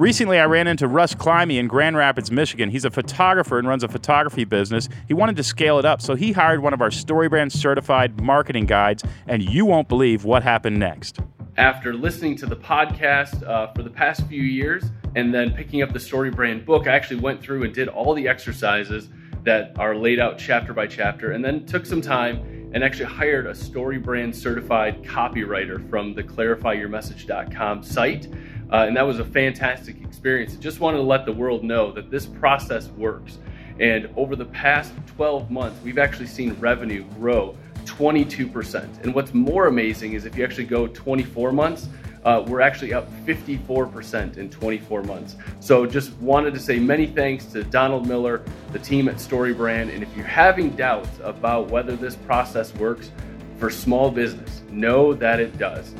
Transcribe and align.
Recently, 0.00 0.38
I 0.38 0.46
ran 0.46 0.66
into 0.66 0.88
Russ 0.88 1.14
Climby 1.14 1.58
in 1.58 1.66
Grand 1.66 1.94
Rapids, 1.94 2.30
Michigan. 2.30 2.70
He's 2.70 2.86
a 2.86 2.90
photographer 2.90 3.58
and 3.58 3.68
runs 3.68 3.84
a 3.84 3.88
photography 3.88 4.44
business. 4.44 4.88
He 5.06 5.12
wanted 5.12 5.36
to 5.36 5.42
scale 5.42 5.78
it 5.78 5.84
up, 5.84 6.00
so 6.00 6.14
he 6.14 6.32
hired 6.32 6.62
one 6.62 6.72
of 6.72 6.80
our 6.80 6.88
StoryBrand 6.88 7.52
certified 7.52 8.18
marketing 8.18 8.64
guides, 8.64 9.04
and 9.26 9.42
you 9.42 9.66
won't 9.66 9.90
believe 9.90 10.24
what 10.24 10.42
happened 10.42 10.78
next. 10.78 11.18
After 11.58 11.92
listening 11.92 12.34
to 12.36 12.46
the 12.46 12.56
podcast 12.56 13.46
uh, 13.46 13.74
for 13.74 13.82
the 13.82 13.90
past 13.90 14.26
few 14.26 14.40
years 14.40 14.84
and 15.16 15.34
then 15.34 15.52
picking 15.52 15.82
up 15.82 15.92
the 15.92 15.98
StoryBrand 15.98 16.64
book, 16.64 16.86
I 16.86 16.92
actually 16.92 17.20
went 17.20 17.42
through 17.42 17.64
and 17.64 17.74
did 17.74 17.88
all 17.88 18.14
the 18.14 18.26
exercises 18.26 19.10
that 19.42 19.78
are 19.78 19.94
laid 19.94 20.18
out 20.18 20.38
chapter 20.38 20.72
by 20.72 20.86
chapter 20.86 21.32
and 21.32 21.44
then 21.44 21.66
took 21.66 21.84
some 21.84 22.00
time 22.00 22.70
and 22.72 22.82
actually 22.82 23.04
hired 23.04 23.46
a 23.46 23.52
StoryBrand 23.52 24.34
certified 24.34 25.02
copywriter 25.02 25.90
from 25.90 26.14
the 26.14 26.22
clarifyyourmessage.com 26.22 27.82
site 27.82 28.28
uh, 28.72 28.84
and 28.86 28.96
that 28.96 29.06
was 29.06 29.18
a 29.18 29.24
fantastic 29.24 30.00
experience. 30.02 30.56
Just 30.56 30.80
wanted 30.80 30.98
to 30.98 31.02
let 31.02 31.26
the 31.26 31.32
world 31.32 31.64
know 31.64 31.90
that 31.92 32.10
this 32.10 32.26
process 32.26 32.88
works. 32.90 33.38
And 33.80 34.10
over 34.16 34.36
the 34.36 34.44
past 34.44 34.92
12 35.16 35.50
months, 35.50 35.80
we've 35.82 35.98
actually 35.98 36.26
seen 36.26 36.52
revenue 36.60 37.04
grow 37.18 37.56
22%. 37.84 39.02
And 39.02 39.14
what's 39.14 39.34
more 39.34 39.66
amazing 39.66 40.12
is 40.12 40.24
if 40.24 40.36
you 40.36 40.44
actually 40.44 40.66
go 40.66 40.86
24 40.88 41.52
months, 41.52 41.88
uh, 42.24 42.44
we're 42.46 42.60
actually 42.60 42.92
up 42.92 43.10
54% 43.24 44.36
in 44.36 44.50
24 44.50 45.02
months. 45.04 45.36
So 45.60 45.86
just 45.86 46.12
wanted 46.18 46.52
to 46.54 46.60
say 46.60 46.78
many 46.78 47.06
thanks 47.06 47.46
to 47.46 47.64
Donald 47.64 48.06
Miller, 48.06 48.42
the 48.72 48.78
team 48.78 49.08
at 49.08 49.16
StoryBrand. 49.16 49.92
And 49.92 50.02
if 50.02 50.14
you're 50.14 50.26
having 50.26 50.70
doubts 50.76 51.18
about 51.22 51.70
whether 51.70 51.96
this 51.96 52.16
process 52.16 52.74
works 52.74 53.10
for 53.58 53.70
small 53.70 54.10
business, 54.10 54.62
know 54.70 55.14
that 55.14 55.40
it 55.40 55.56
does. 55.58 55.94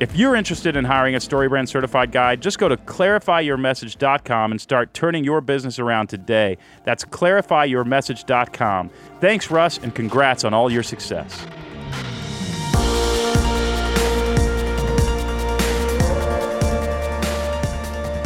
If 0.00 0.14
you're 0.14 0.36
interested 0.36 0.76
in 0.76 0.84
hiring 0.84 1.16
a 1.16 1.18
StoryBrand 1.18 1.68
certified 1.68 2.12
guide, 2.12 2.40
just 2.40 2.60
go 2.60 2.68
to 2.68 2.76
clarifyyourmessage.com 2.76 4.52
and 4.52 4.60
start 4.60 4.94
turning 4.94 5.24
your 5.24 5.40
business 5.40 5.80
around 5.80 6.06
today. 6.06 6.56
That's 6.84 7.04
clarifyyourmessage.com. 7.04 8.90
Thanks, 9.20 9.50
Russ, 9.50 9.78
and 9.78 9.92
congrats 9.92 10.44
on 10.44 10.54
all 10.54 10.70
your 10.70 10.84
success. 10.84 11.44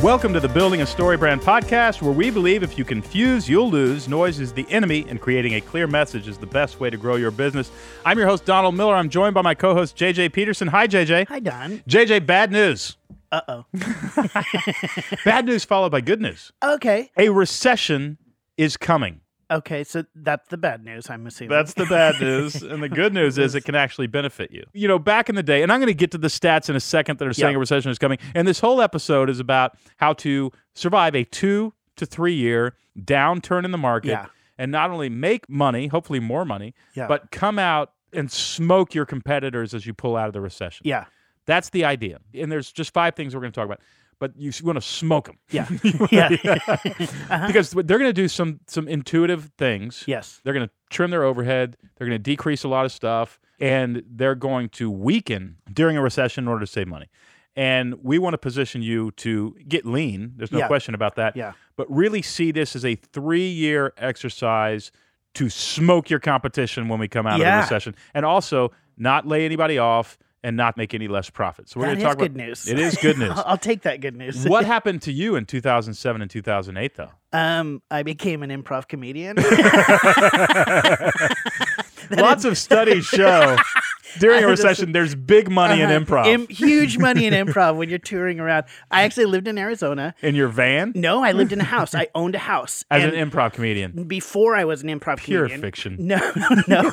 Welcome 0.03 0.33
to 0.33 0.41
the 0.41 0.49
Building 0.49 0.81
a 0.81 0.85
StoryBrand 0.85 1.43
podcast, 1.43 2.03
where 2.03 2.11
we 2.11 2.29
believe 2.29 2.65
if 2.65 2.77
you 2.77 2.85
confuse, 2.85 3.49
you'll 3.49 3.71
lose. 3.71 4.09
Noise 4.09 4.41
is 4.41 4.53
the 4.53 4.69
enemy, 4.69 5.07
and 5.09 5.21
creating 5.21 5.55
a 5.55 5.61
clear 5.61 5.87
message 5.87 6.27
is 6.27 6.37
the 6.37 6.47
best 6.47 6.81
way 6.81 6.91
to 6.91 6.97
grow 6.97 7.15
your 7.15 7.31
business. 7.31 7.71
I'm 8.05 8.19
your 8.19 8.27
host, 8.27 8.45
Donald 8.45 8.75
Miller. 8.75 8.97
I'm 8.97 9.09
joined 9.09 9.33
by 9.33 9.43
my 9.43 9.55
co 9.55 9.75
host, 9.75 9.97
JJ 9.97 10.33
Peterson. 10.33 10.67
Hi, 10.67 10.89
JJ. 10.89 11.29
Hi, 11.29 11.39
Don. 11.39 11.79
JJ, 11.89 12.27
bad 12.27 12.51
news. 12.51 12.97
Uh 13.31 13.43
oh. 13.47 13.65
bad 15.25 15.47
news 15.47 15.65
followed 15.65 15.93
by 15.93 16.01
good 16.01 16.21
news. 16.21 16.51
Okay. 16.65 17.13
A 17.17 17.29
recession 17.29 18.19
is 18.57 18.77
coming. 18.77 19.22
Okay, 19.53 19.85
so 19.85 20.05
that's 20.15 20.49
the 20.49 20.57
bad 20.57 20.85
news, 20.85 21.11
I'm 21.11 21.27
assuming. 21.27 21.51
That's 21.51 21.75
the 21.75 21.85
bad 21.87 22.21
news. 22.21 22.63
and 22.63 22.83
the 22.83 22.89
good 22.89 23.13
news 23.13 23.37
is 23.37 23.55
it 23.55 23.65
can 23.65 23.75
actually 23.75 24.07
benefit 24.07 24.51
you. 24.51 24.65
You 24.73 24.89
know, 24.89 24.99
back 24.99 25.29
in 25.29 25.35
the 25.35 25.43
day, 25.43 25.63
and 25.63 25.71
I'm 25.71 25.79
going 25.79 25.89
to 25.89 25.95
get 25.95 26.11
to 26.13 26.19
the 26.19 26.29
stats 26.29 26.71
in 26.71 26.77
a 26.77 26.81
second 26.81 27.19
that 27.19 27.29
are 27.29 27.33
saying 27.33 27.53
yep. 27.53 27.57
a 27.57 27.61
recession 27.61 27.91
is 27.91 27.99
coming. 27.99 28.19
And 28.35 28.49
this 28.49 28.61
whole 28.61 28.81
episode 28.81 29.29
is 29.29 29.41
about 29.41 29.77
how 29.99 30.15
to 30.15 30.51
survive 30.75 31.15
a 31.15 31.25
two 31.25 31.75
to 31.97 32.07
three 32.07 32.35
year 32.35 32.75
downturn 32.99 33.65
in 33.65 33.71
the 33.71 33.79
market 33.79 34.09
yeah. 34.09 34.27
and 34.59 34.73
not 34.73 34.91
only 34.91 35.09
make 35.09 35.49
money, 35.49 35.89
hopefully 35.89 36.21
more 36.21 36.45
money, 36.45 36.75
yeah. 36.95 37.07
but 37.07 37.31
come 37.31 37.59
out 37.59 37.93
and 38.13 38.31
smoke 38.31 38.95
your 38.95 39.07
competitors 39.07 39.75
as 39.75 39.87
you 39.87 39.95
pull 39.95 40.17
out 40.17 40.27
of 40.29 40.33
the 40.33 40.41
recession. 40.41 40.83
Yeah. 40.87 41.05
That's 41.47 41.71
the 41.71 41.85
idea. 41.85 42.21
And 42.35 42.53
there's 42.53 42.71
just 42.71 42.95
five 42.95 43.15
things 43.15 43.35
we're 43.35 43.41
going 43.41 43.53
to 43.53 43.61
talk 43.61 43.67
about 43.67 43.81
but 44.23 44.37
you 44.37 44.53
want 44.63 44.77
to 44.77 44.81
smoke 44.81 45.27
them. 45.27 45.37
Yeah, 45.51 45.67
yeah, 46.13 46.29
uh-huh. 46.45 47.47
because 47.49 47.73
they're 47.73 47.99
going 47.99 48.03
to 48.03 48.13
do 48.13 48.29
some 48.29 48.61
some 48.69 48.87
intuitive 48.87 49.51
things. 49.59 50.05
Yes, 50.07 50.41
they're 50.45 50.55
going 50.55 50.69
to 50.69 50.73
trim 50.91 51.11
their 51.11 51.25
overhead. 51.25 51.77
They're 51.97 52.07
going 52.07 52.17
to 52.17 52.23
decrease 52.23 52.63
a 52.63 52.69
lot 52.69 52.85
of 52.85 52.93
stuff, 52.93 53.41
and 53.59 54.05
they're 54.09 54.37
going 54.37 54.69
to 54.69 54.93
weaken 54.93 55.57
during 55.73 55.97
a 55.97 56.03
recession 56.03 56.45
in 56.45 56.49
order 56.49 56.61
to 56.61 56.71
save 56.71 56.87
money. 56.87 57.11
And 57.57 57.97
we 58.01 58.21
want 58.21 58.35
to 58.35 58.39
position 58.39 58.81
you 58.81 59.11
to 59.17 59.57
get 59.67 59.85
lean. 59.85 60.35
There's 60.37 60.53
no 60.53 60.61
yeah. 60.61 60.69
question 60.69 60.95
about 60.95 61.17
that. 61.17 61.35
Yeah. 61.35 61.55
But 61.75 61.91
really 61.91 62.23
see 62.23 62.53
this 62.53 62.77
as 62.77 62.85
a 62.85 62.95
three 62.95 63.49
year 63.49 63.93
exercise 63.97 64.93
to 65.35 65.51
smoke 65.51 66.11
your 66.11 66.21
competition 66.21 66.87
when 66.87 67.01
we 67.01 67.09
come 67.09 67.27
out 67.27 67.41
yeah. 67.41 67.59
of 67.59 67.69
the 67.69 67.75
recession, 67.75 67.97
and 68.15 68.25
also 68.25 68.71
not 68.97 69.27
lay 69.27 69.45
anybody 69.45 69.79
off 69.79 70.17
and 70.45 70.57
not 70.57 70.77
make 70.77 70.95
any 70.95 71.09
less 71.09 71.31
profit. 71.31 71.69
So 71.69 71.79
we're 71.79 71.87
going 71.87 71.99
to 71.99 72.05
talk 72.05 72.19
good 72.19 72.33
about 72.33 72.47
news. 72.47 72.69
It 72.69 72.79
is 72.79 72.97
good 72.97 73.19
news. 73.19 73.39
I'll 73.47 73.57
take 73.57 73.83
that 73.83 74.01
good 74.01 74.17
news. 74.17 74.47
what 74.47 74.67
happened 74.67 75.03
to 75.03 75.13
you 75.13 75.37
in 75.37 75.47
2007 75.47 76.23
and 76.23 76.31
2008 76.31 76.95
though? 76.97 77.11
Um, 77.33 77.83
I 77.91 78.03
became 78.03 78.43
an 78.43 78.51
improv 78.51 78.89
comedian. 78.89 79.37
Lots 82.17 82.45
of 82.45 82.59
studies 82.59 83.05
show 83.05 83.57
during 84.19 84.45
a 84.45 84.47
recession, 84.47 84.93
there's 84.93 85.15
big 85.15 85.51
money 85.51 85.83
uh-huh. 85.83 85.93
in 85.93 86.05
improv. 86.05 86.27
Im- 86.27 86.49
huge 86.49 86.99
money 86.99 87.27
in 87.27 87.33
improv 87.47 87.77
when 87.77 87.89
you're 87.89 87.99
touring 87.99 88.41
around. 88.41 88.65
I 88.91 89.03
actually 89.03 89.27
lived 89.27 89.49
in 89.49 89.59
Arizona. 89.59 90.15
In 90.23 90.35
your 90.35 90.49
van? 90.49 90.93
No, 90.95 91.23
I 91.23 91.33
lived 91.33 91.53
in 91.53 91.61
a 91.61 91.65
house. 91.73 91.95
I 91.95 92.09
owned 92.15 92.35
a 92.35 92.39
house. 92.41 92.85
As 92.91 93.05
an 93.05 93.13
improv 93.13 93.53
comedian? 93.53 94.05
Before 94.05 94.57
I 94.57 94.65
was 94.65 94.83
an 94.83 94.89
improv 94.89 95.19
Pure 95.19 95.49
comedian. 95.49 95.61
fiction. 95.61 95.97
No, 95.99 96.33
no. 96.69 96.91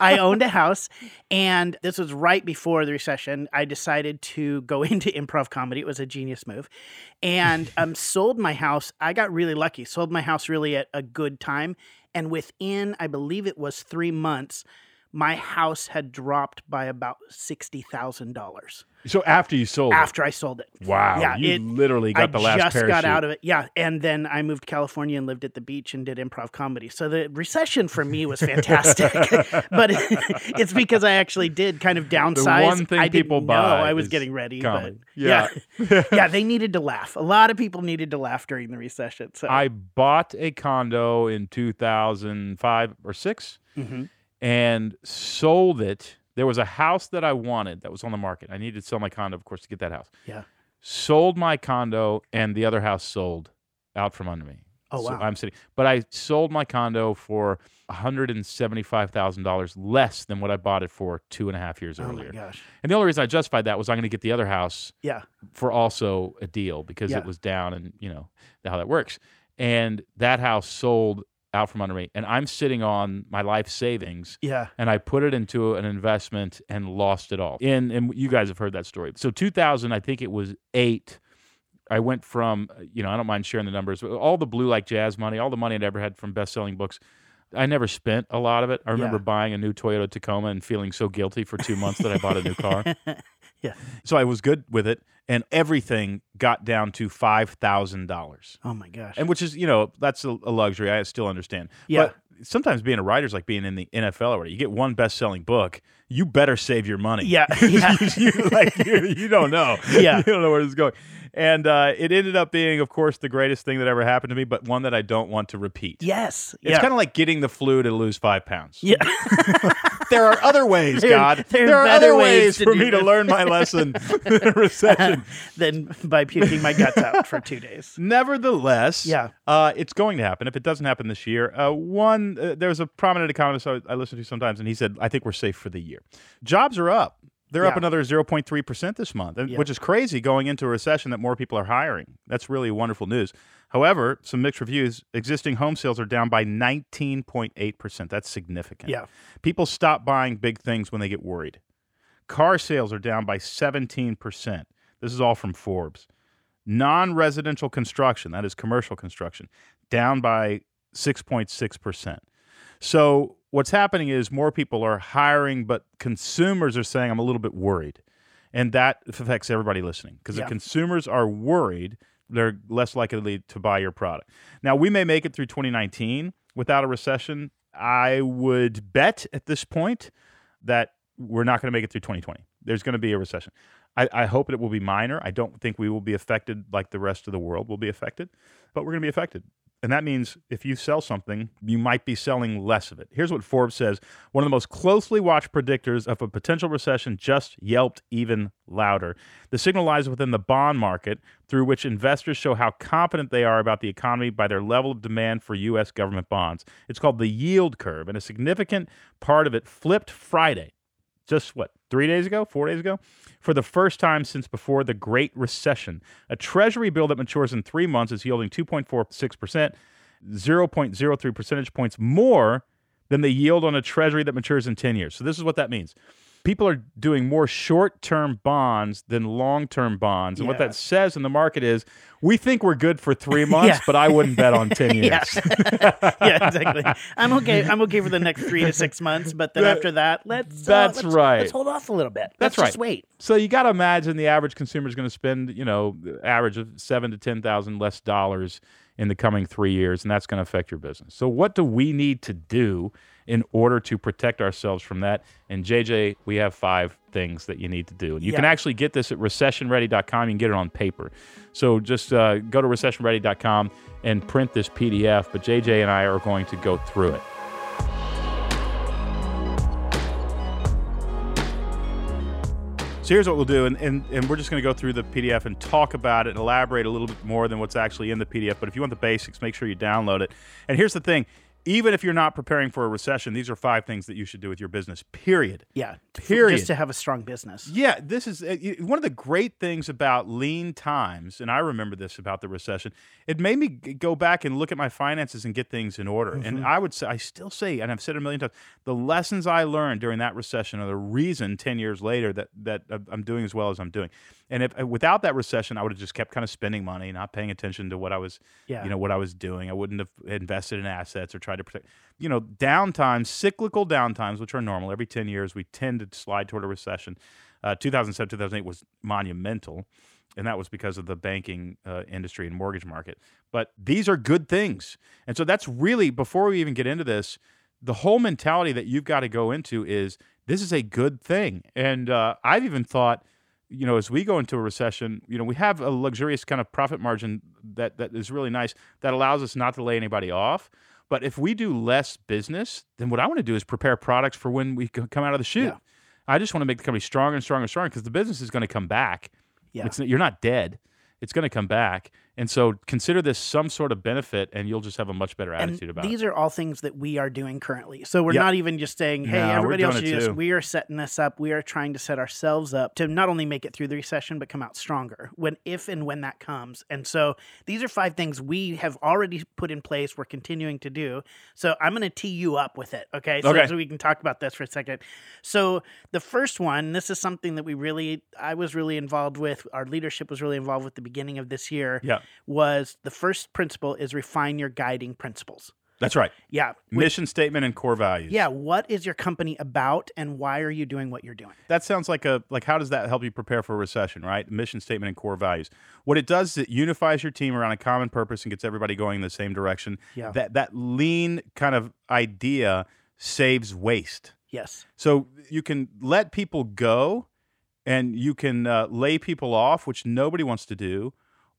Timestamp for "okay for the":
237.82-238.18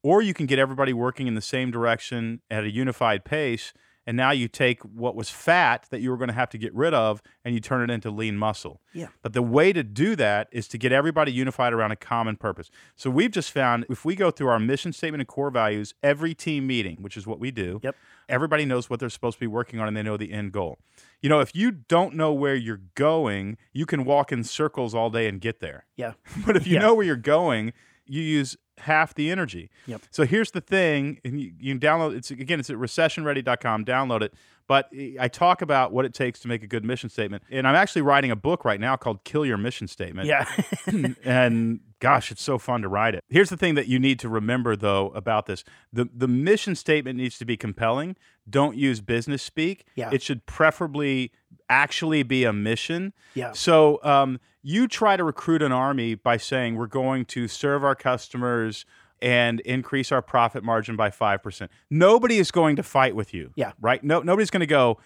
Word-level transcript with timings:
or 0.04 0.22
you 0.22 0.34
can 0.34 0.46
get 0.46 0.60
everybody 0.60 0.94
working 0.94 1.28
in 1.28 1.34
the 1.36 1.42
same 1.42 1.72
direction 1.72 2.42
at 2.52 2.64
a 2.64 2.70
unified 2.72 3.26
pace 3.26 3.74
and 4.06 4.18
now 4.18 4.32
you 4.32 4.50
take 4.50 4.82
what 4.82 5.16
was 5.16 5.30
fat 5.30 5.86
that 5.90 6.02
you 6.02 6.10
were 6.12 6.18
going 6.18 6.28
to 6.28 6.34
have 6.34 6.50
to 6.50 6.58
get 6.58 6.76
rid 6.76 6.94
of 6.94 7.22
and 7.46 7.54
you 7.56 7.62
turn 7.62 7.90
it 7.90 7.94
into 7.94 8.12
lean 8.12 8.36
muscle. 8.36 8.82
Yeah. 8.92 9.08
But 9.22 9.32
the 9.32 9.42
way 9.42 9.72
to 9.72 9.82
do 9.82 10.18
that 10.18 10.50
is 10.52 10.68
to 10.68 10.78
get 10.78 10.92
everybody 10.92 11.32
unified 11.32 11.72
around 11.72 11.92
a 11.92 11.96
common 11.96 12.36
purpose. 12.36 12.70
So 12.98 13.10
we've 13.10 13.32
just 13.32 13.50
found 13.52 13.86
if 13.90 14.04
we 14.04 14.16
go 14.18 14.30
through 14.30 14.50
our 14.50 14.60
mission 14.60 14.92
statement 14.92 15.22
and 15.22 15.28
core 15.30 15.50
values 15.52 15.94
every 16.04 16.36
team 16.36 16.68
meeting, 16.68 16.98
which 17.00 17.16
is 17.16 17.26
what 17.26 17.40
we 17.40 17.50
do, 17.50 17.80
Yep. 17.82 17.96
everybody 18.28 18.66
knows 18.66 18.90
what 18.90 19.00
they're 19.00 19.10
supposed 19.10 19.38
to 19.38 19.40
be 19.40 19.48
working 19.48 19.80
on 19.80 19.88
and 19.88 19.96
they 19.96 20.04
know 20.04 20.18
the 20.18 20.34
end 20.34 20.52
goal. 20.52 20.80
You 21.22 21.30
know, 21.30 21.40
if 21.40 21.56
you 21.56 21.72
don't 21.72 22.14
know 22.14 22.34
where 22.34 22.56
you're 22.56 22.82
going, 22.96 23.56
you 23.72 23.86
can 23.86 24.04
walk 24.04 24.34
in 24.34 24.44
circles 24.44 24.94
all 24.94 25.12
day 25.12 25.30
and 25.30 25.40
get 25.40 25.62
there. 25.62 25.86
Yeah. 25.96 26.14
But 26.46 26.58
if 26.58 26.68
you 26.68 26.74
Yeah. 26.74 26.80
know 26.82 26.94
where 26.94 27.06
you're 27.06 27.16
going, 27.16 27.72
you 28.06 28.22
use 28.22 28.58
half 28.80 29.14
the 29.14 29.32
energy. 29.32 29.70
Yep. 29.88 30.02
So 30.12 30.26
here's 30.26 30.52
the 30.52 30.62
thing, 30.62 31.20
and 31.24 31.40
you, 31.40 31.54
you 31.60 31.78
can 31.78 31.80
download 31.80 32.16
it's 32.16 32.32
again, 32.32 32.60
it's 32.60 32.70
at 32.70 32.78
recessionready.com, 32.78 33.86
download 33.86 34.22
it. 34.22 34.34
But 34.74 34.90
I 35.20 35.28
talk 35.28 35.62
about 35.62 35.92
what 35.92 36.04
it 36.04 36.16
takes 36.16 36.40
to 36.40 36.48
make 36.48 36.64
a 36.64 36.68
good 36.68 36.84
mission 36.84 37.08
statement. 37.08 37.44
And 37.52 37.68
I'm 37.68 37.76
actually 37.76 38.02
writing 38.02 38.32
a 38.32 38.36
book 38.36 38.66
right 38.66 38.80
now 38.80 38.96
called 38.96 39.24
Kill 39.24 39.46
Your 39.46 39.56
Mission 39.56 39.88
Statement. 39.88 40.28
Yeah. 40.28 40.50
and 41.24 41.80
gosh, 42.00 42.32
it's 42.32 42.42
so 42.42 42.58
fun 42.58 42.82
to 42.82 42.88
write 42.88 43.14
it. 43.14 43.24
Here's 43.30 43.50
the 43.50 43.56
thing 43.56 43.76
that 43.76 43.88
you 43.88 44.00
need 44.00 44.18
to 44.22 44.30
remember 44.30 44.76
though 44.76 45.10
about 45.10 45.46
this. 45.46 45.64
The 45.92 46.10
the 46.12 46.28
mission 46.28 46.74
statement 46.74 47.20
needs 47.20 47.38
to 47.38 47.46
be 47.46 47.56
compelling. 47.56 48.16
Don't 48.50 48.76
use 48.76 49.00
business 49.00 49.44
speak. 49.44 49.86
Yeah. 49.94 50.10
It 50.12 50.24
should 50.24 50.44
preferably 50.48 51.32
actually 51.70 52.24
be 52.24 52.44
a 52.44 52.52
mission. 52.52 53.14
Yeah. 53.36 53.52
So 53.52 54.00
um, 54.02 54.40
you 54.64 54.88
try 54.88 55.18
to 55.18 55.24
recruit 55.24 55.62
an 55.62 55.72
army 55.72 56.16
by 56.16 56.38
saying 56.38 56.78
we're 56.78 56.88
going 56.88 57.26
to 57.26 57.48
serve 57.48 57.84
our 57.84 57.94
customers 57.94 58.88
and 59.24 59.62
increase 59.62 60.12
our 60.12 60.22
profit 60.22 60.64
margin 60.64 60.98
by 60.98 61.10
5%. 61.10 61.70
Nobody 61.90 62.38
is 62.38 62.52
going 62.52 62.76
to 62.76 62.84
fight 62.84 63.16
with 63.16 63.34
you. 63.34 63.52
Yeah. 63.56 63.72
Right? 63.82 64.04
No 64.04 64.20
nobody's 64.20 64.52
going 64.52 64.60
to 64.60 64.68
go, 64.68 65.00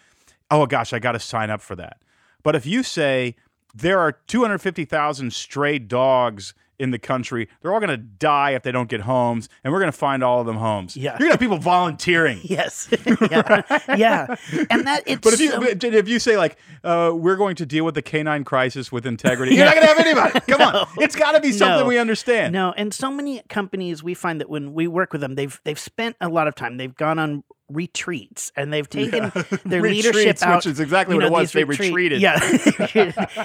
"Oh 0.52 0.66
gosh, 0.66 0.92
I 0.92 1.00
got 1.00 1.12
to 1.14 1.20
sign 1.20 1.50
up 1.50 1.62
for 1.62 1.76
that." 1.76 2.02
But 2.44 2.56
if 2.56 2.66
you 2.66 2.82
say 2.82 3.36
there 3.74 4.00
are 4.00 4.12
250,000 4.12 5.32
stray 5.32 5.78
dogs 5.78 6.56
in 6.80 6.92
the 6.92 7.00
country, 7.00 7.48
they're 7.62 7.74
all 7.74 7.80
going 7.80 7.90
to 7.90 7.98
die 7.98 8.52
if 8.52 8.64
they 8.64 8.72
don't 8.72 8.90
get 8.90 9.02
homes, 9.02 9.50
and 9.64 9.74
we're 9.74 9.80
going 9.80 9.92
to 9.92 9.98
find 9.98 10.24
all 10.24 10.40
of 10.42 10.46
them 10.46 10.58
homes. 10.58 10.96
Yeah. 10.96 11.12
You're 11.14 11.30
going 11.30 11.30
to 11.30 11.34
have 11.34 11.40
people 11.40 11.58
volunteering. 11.58 12.40
yes. 12.44 12.88
yeah. 13.32 13.62
yeah. 13.96 14.36
And 14.70 14.86
that 14.88 15.04
it's 15.06 15.22
But 15.22 15.34
if 15.34 15.40
you 15.40 15.52
so- 15.52 15.62
if 15.64 16.08
you 16.08 16.20
say 16.20 16.38
like 16.38 16.58
uh, 16.84 17.12
we're 17.16 17.36
going 17.36 17.56
to 17.58 17.66
deal 17.66 17.84
with 17.86 17.96
the 17.96 18.02
canine 18.02 18.44
crisis 18.44 18.92
with 18.92 19.06
integrity, 19.06 19.56
you're 19.56 19.66
not 19.66 19.76
going 19.76 19.88
to 19.88 19.94
have 19.94 20.00
anybody. 20.00 20.40
Come 20.52 20.62
on, 20.62 20.88
it's 20.98 21.16
got 21.16 21.32
to 21.34 21.40
be 21.40 21.52
something 21.52 21.80
No. 21.82 21.86
we 21.88 21.98
understand. 21.98 22.54
No, 22.54 22.74
and 22.78 22.94
so 22.94 23.10
many 23.12 23.42
companies 23.50 24.04
we 24.04 24.14
find 24.14 24.40
that 24.42 24.50
when 24.50 24.74
we 24.74 24.88
work 24.88 25.12
with 25.12 25.22
them, 25.22 25.36
they've 25.36 25.60
they've 25.64 25.80
spent 25.80 26.16
a 26.22 26.30
lot 26.30 26.48
of 26.48 26.56
time. 26.56 26.78
They've 26.78 26.96
gone 26.96 27.20
on 27.20 27.44
retreats 27.70 28.52
and 28.56 28.72
they've 28.72 28.90
taken 28.90 29.32
their 29.66 29.82
leadership 29.82 30.16
Retreats, 30.16 30.44
out. 30.44 30.58
which 30.58 30.68
is 30.68 30.80
exactly 30.80 31.16
you 31.16 31.22
what 31.22 31.26
it 31.28 31.32
was. 31.32 31.52
They 31.52 31.64
retreat- 31.64 31.90
retreated. 31.94 32.22
Yeah, 32.22 32.40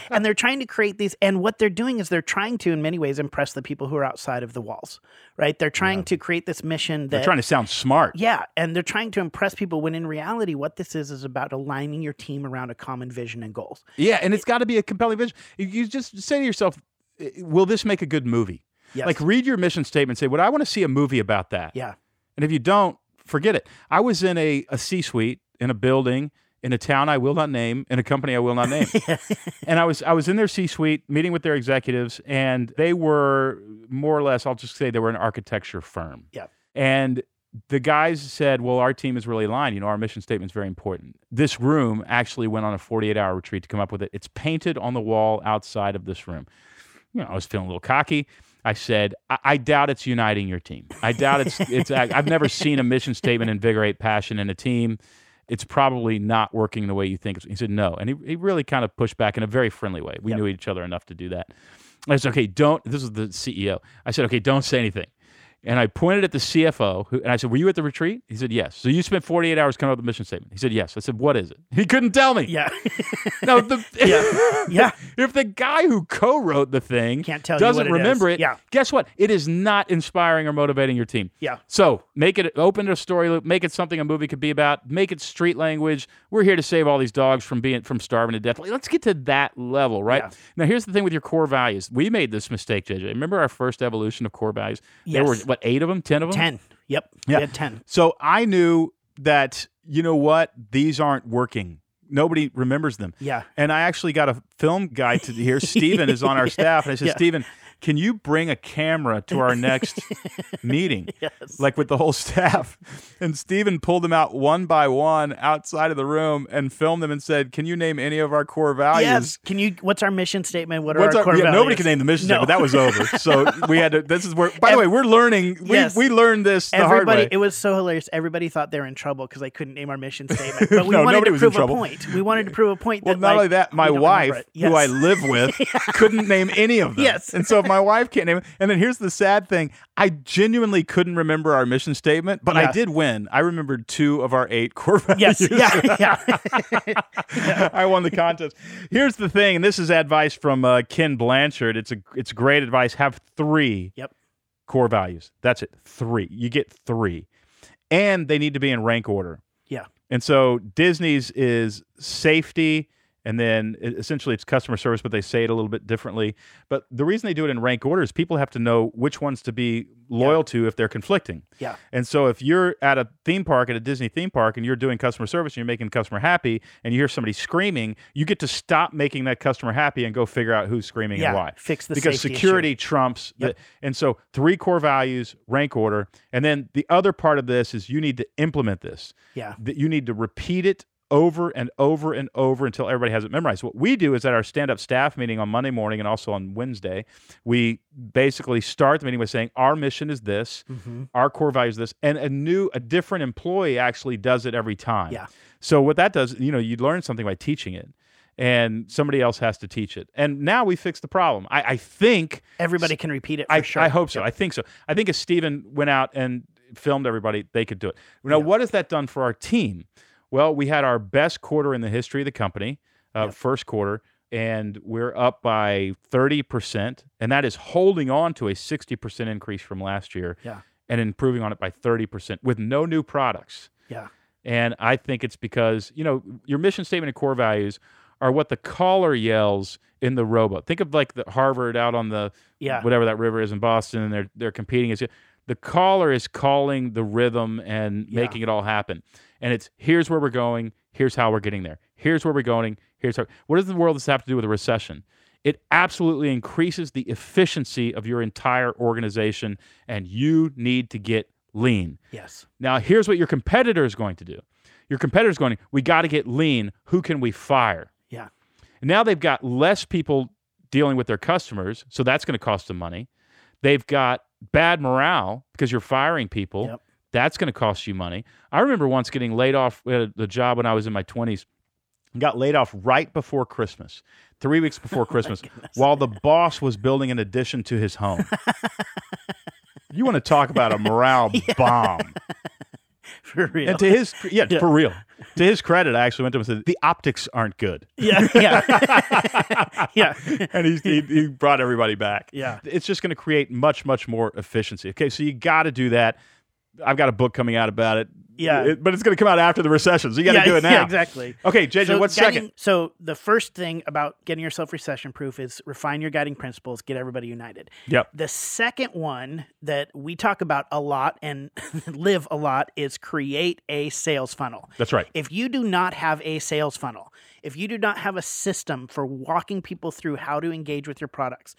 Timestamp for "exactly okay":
310.85-311.67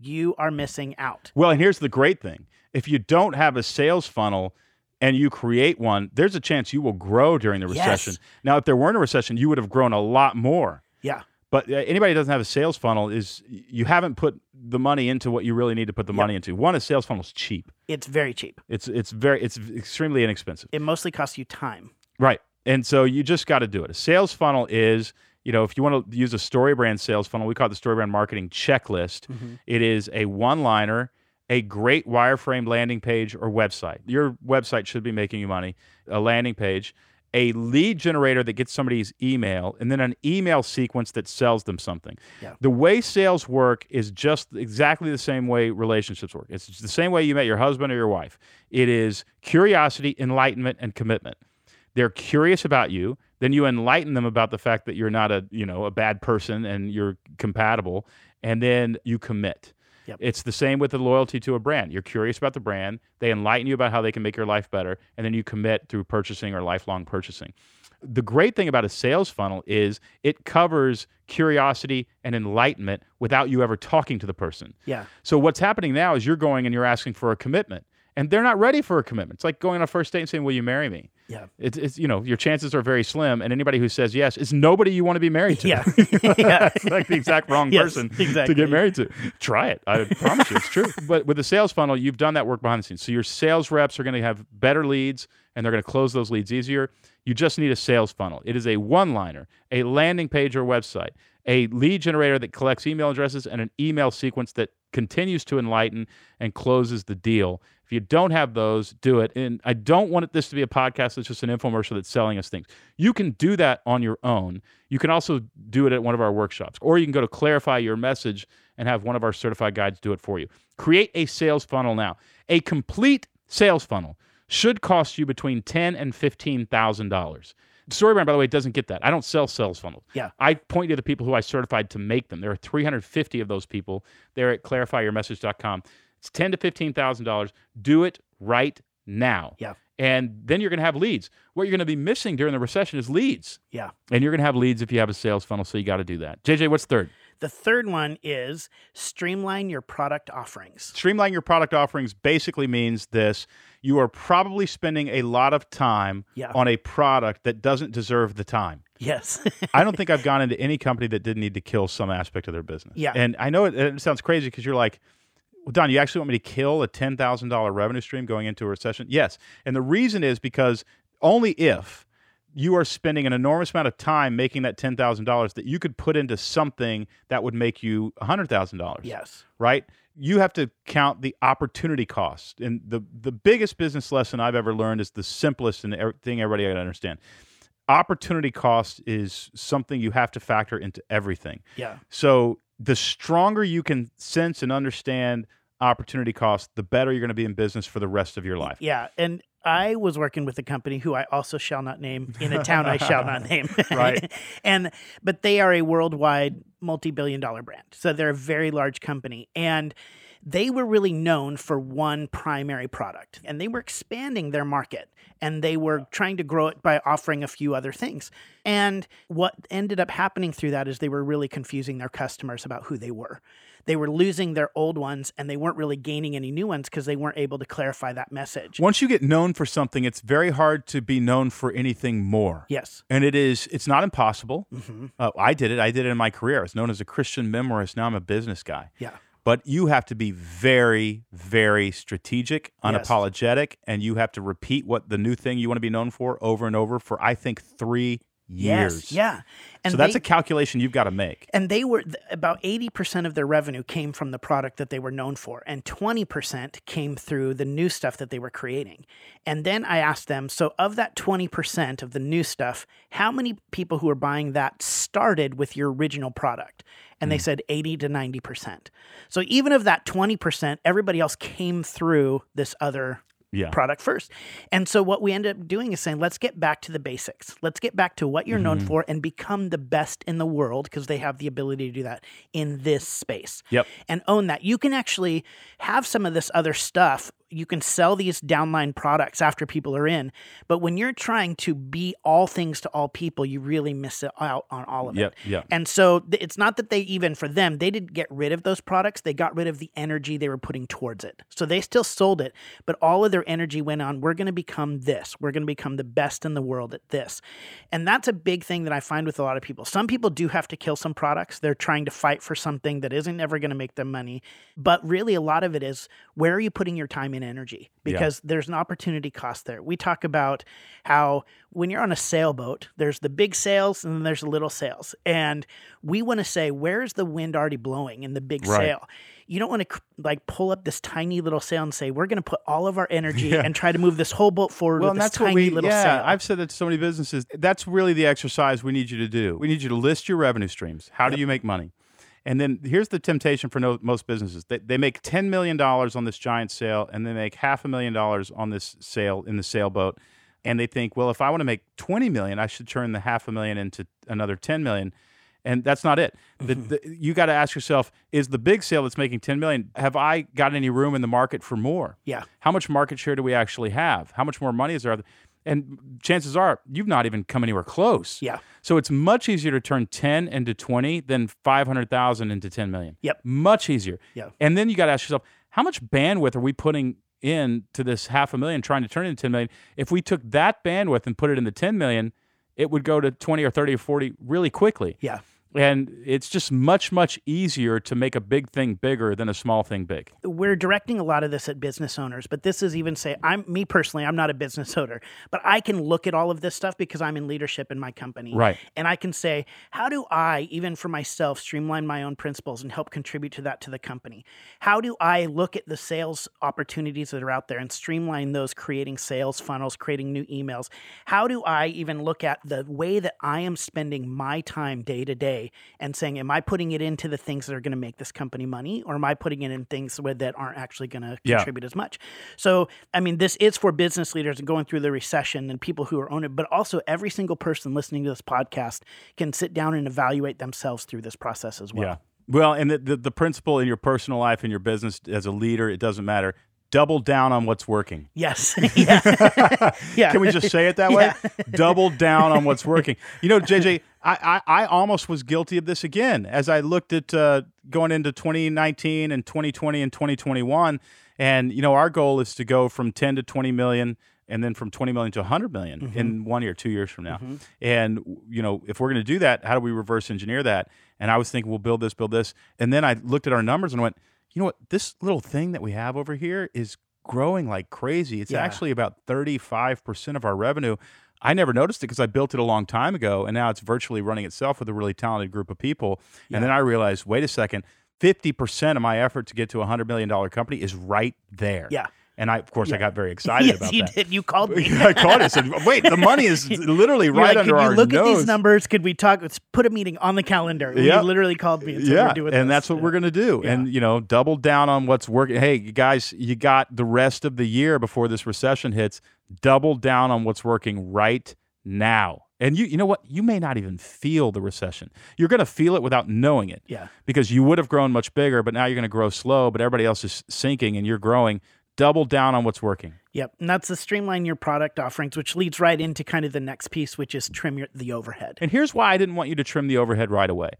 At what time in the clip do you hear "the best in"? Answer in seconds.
279.70-280.38, 305.96-306.54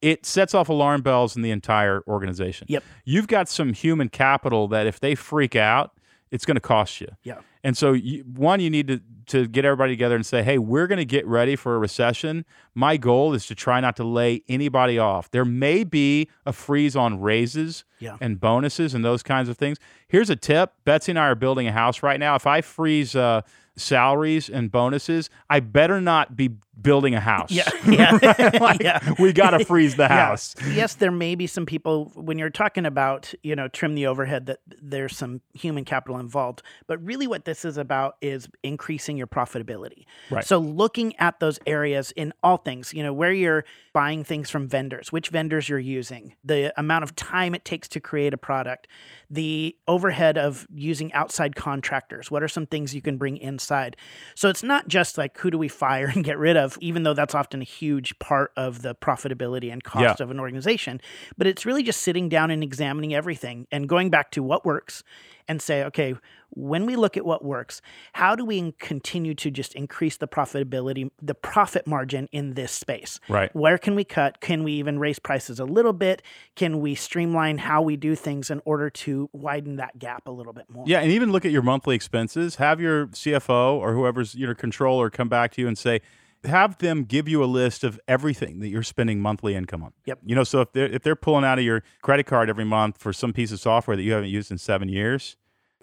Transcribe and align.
It 0.00 0.24
sets 0.24 0.54
off 0.54 0.70
alarm 0.70 1.02
bells 1.02 1.36
in 1.36 1.42
the 1.42 1.50
entire 1.50 2.02
organization. 2.08 2.68
Yep. 2.70 2.84
You've 3.04 3.28
got 3.28 3.50
some 3.50 3.74
human 3.74 4.08
capital 4.08 4.66
that 4.68 4.86
if 4.86 4.98
they 4.98 5.14
freak 5.14 5.54
out, 5.54 5.91
it's 6.32 6.44
going 6.44 6.56
to 6.56 6.60
cost 6.60 7.00
you. 7.00 7.06
Yeah. 7.22 7.38
And 7.62 7.76
so, 7.76 7.92
you, 7.92 8.24
one, 8.24 8.58
you 8.58 8.68
need 8.70 8.88
to, 8.88 9.00
to 9.26 9.46
get 9.46 9.64
everybody 9.64 9.92
together 9.92 10.16
and 10.16 10.26
say, 10.26 10.42
hey, 10.42 10.58
we're 10.58 10.88
going 10.88 10.98
to 10.98 11.04
get 11.04 11.24
ready 11.28 11.54
for 11.54 11.76
a 11.76 11.78
recession. 11.78 12.44
My 12.74 12.96
goal 12.96 13.34
is 13.34 13.46
to 13.46 13.54
try 13.54 13.78
not 13.80 13.94
to 13.96 14.04
lay 14.04 14.42
anybody 14.48 14.98
off. 14.98 15.30
There 15.30 15.44
may 15.44 15.84
be 15.84 16.28
a 16.44 16.52
freeze 16.52 16.96
on 16.96 17.20
raises 17.20 17.84
Yeah. 18.00 18.16
and 18.20 18.40
bonuses 18.40 18.94
and 18.94 19.04
those 19.04 19.22
kinds 19.22 19.48
of 19.48 19.56
things. 19.56 19.78
Here's 20.08 20.28
a 20.30 20.34
tip 20.36 20.72
Betsy 20.84 21.12
and 21.12 21.18
I 21.20 21.26
are 21.28 21.34
building 21.36 21.68
a 21.68 21.72
house 21.72 22.02
right 22.02 22.18
now. 22.18 22.34
If 22.34 22.46
I 22.48 22.62
freeze 22.62 23.14
uh, 23.14 23.42
salaries 23.76 24.48
and 24.48 24.70
bonuses, 24.70 25.30
I 25.50 25.60
better 25.60 26.00
not 26.00 26.36
be 26.36 26.50
building 26.80 27.14
a 27.14 27.20
house. 27.20 27.50
Yeah. 27.50 27.68
Yeah. 27.92 28.18
Like, 28.60 28.82
yeah. 28.82 29.14
We 29.18 29.32
got 29.32 29.50
to 29.50 29.64
freeze 29.64 29.96
the 29.96 30.02
Yeah. 30.10 30.26
house. 30.26 30.54
Yes, 30.72 30.94
there 30.94 31.10
may 31.10 31.34
be 31.34 31.46
some 31.46 31.66
people 31.66 32.10
when 32.14 32.38
you're 32.38 32.48
talking 32.50 32.86
about, 32.86 33.32
you 33.42 33.54
know, 33.54 33.68
trim 33.68 33.94
the 33.94 34.06
overhead 34.06 34.46
that 34.46 34.60
there's 34.80 35.16
some 35.16 35.42
human 35.52 35.84
capital 35.84 36.18
involved. 36.18 36.62
But 36.86 37.04
really 37.04 37.26
what 37.26 37.44
this 37.44 37.64
is 37.64 37.76
about 37.76 38.16
is 38.22 38.48
increasing 38.62 39.16
your 39.18 39.26
profitability. 39.26 40.06
Right. 40.30 40.44
So 40.44 40.58
looking 40.58 41.14
at 41.16 41.40
those 41.40 41.58
areas 41.66 42.12
in 42.16 42.32
all 42.42 42.56
things, 42.56 42.94
you 42.94 43.02
know, 43.02 43.12
where 43.12 43.32
you're 43.32 43.64
buying 43.92 44.24
things 44.24 44.48
from 44.48 44.66
vendors, 44.66 45.12
which 45.12 45.28
vendors 45.28 45.68
you're 45.68 45.78
using, 45.78 46.34
the 46.42 46.72
amount 46.80 47.04
of 47.04 47.14
time 47.14 47.54
it 47.54 47.64
takes 47.64 47.86
to 47.88 48.00
create 48.00 48.32
a 48.32 48.38
product, 48.38 48.88
the 49.28 49.76
overhead 49.86 50.38
of 50.38 50.66
using 50.72 51.12
outside 51.12 51.54
contractors. 51.56 52.30
What 52.30 52.42
are 52.42 52.48
some 52.48 52.66
things 52.66 52.94
you 52.94 53.02
can 53.02 53.18
bring 53.18 53.36
inside? 53.62 53.96
So 54.34 54.48
it's 54.48 54.62
not 54.62 54.88
just 54.88 55.16
like 55.18 55.38
who 55.38 55.50
do 55.50 55.58
we 55.58 55.68
fire 55.68 56.06
and 56.14 56.24
get 56.24 56.38
rid 56.38 56.56
of, 56.56 56.76
even 56.80 57.02
though 57.04 57.14
that's 57.14 57.34
often 57.34 57.60
a 57.60 57.64
huge 57.64 58.18
part 58.18 58.52
of 58.56 58.82
the 58.82 58.94
profitability 58.94 59.72
and 59.72 59.82
cost 59.82 60.20
Yeah. 60.20 60.24
of 60.24 60.30
an 60.30 60.40
organization, 60.40 61.00
but 61.38 61.46
it's 61.46 61.64
really 61.64 61.82
just 61.82 62.02
sitting 62.02 62.28
down 62.28 62.50
and 62.50 62.62
examining 62.62 63.14
everything 63.14 63.66
and 63.70 63.88
going 63.88 64.10
back 64.10 64.30
to 64.32 64.42
what 64.42 64.64
works 64.64 65.02
and 65.48 65.60
say, 65.60 65.84
okay, 65.84 66.14
when 66.50 66.84
we 66.84 66.96
look 66.96 67.16
at 67.16 67.24
what 67.24 67.44
works, 67.44 67.80
how 68.12 68.36
do 68.36 68.44
we 68.44 68.72
continue 68.78 69.34
to 69.34 69.50
just 69.50 69.74
increase 69.74 70.18
the 70.18 70.28
profitability, 70.28 71.10
the 71.20 71.34
profit 71.34 71.86
margin 71.86 72.28
in 72.30 72.54
this 72.54 72.72
space? 72.72 73.20
Right. 73.28 73.54
Where 73.54 73.78
can 73.78 73.94
we 73.94 74.04
cut? 74.04 74.40
Can 74.40 74.62
we 74.62 74.72
even 74.72 74.98
raise 74.98 75.18
prices 75.18 75.58
a 75.58 75.64
little 75.64 75.94
bit? 75.94 76.22
Can 76.54 76.80
we 76.80 76.94
streamline 76.94 77.58
how 77.58 77.80
we 77.82 77.96
do 77.96 78.14
things 78.14 78.50
in 78.50 78.60
order 78.64 78.90
to 78.90 79.30
widen 79.32 79.76
that 79.76 79.98
gap 79.98 80.26
a 80.26 80.30
little 80.30 80.52
bit 80.52 80.68
more? 80.68 80.84
Yeah, 80.86 81.00
and 81.00 81.10
even 81.10 81.32
look 81.32 81.44
at 81.44 81.52
your 81.52 81.62
monthly 81.62 81.96
expenses. 81.96 82.56
Have 82.56 82.80
your 82.80 83.06
CFO 83.08 83.74
or 83.74 83.94
whoever's 83.94 84.34
your 84.34 84.54
controller 84.54 85.08
come 85.08 85.28
back 85.28 85.52
to 85.52 85.62
you 85.62 85.68
and 85.68 85.78
say, 85.78 86.00
have 86.44 86.78
them 86.78 87.04
give 87.04 87.28
you 87.28 87.42
a 87.42 87.46
list 87.46 87.84
of 87.84 88.00
everything 88.08 88.60
that 88.60 88.68
you're 88.68 88.82
spending 88.82 89.20
monthly 89.20 89.54
income 89.54 89.82
on. 89.82 89.92
Yep. 90.06 90.20
You 90.24 90.34
know, 90.34 90.44
so 90.44 90.60
if 90.60 90.72
they're 90.72 90.86
if 90.86 91.02
they're 91.02 91.16
pulling 91.16 91.44
out 91.44 91.58
of 91.58 91.64
your 91.64 91.82
credit 92.02 92.26
card 92.26 92.48
every 92.50 92.64
month 92.64 92.98
for 92.98 93.12
some 93.12 93.32
piece 93.32 93.52
of 93.52 93.60
software 93.60 93.96
that 93.96 94.02
you 94.02 94.12
haven't 94.12 94.30
used 94.30 94.50
in 94.50 94.58
seven 94.58 94.88
years, 94.88 95.36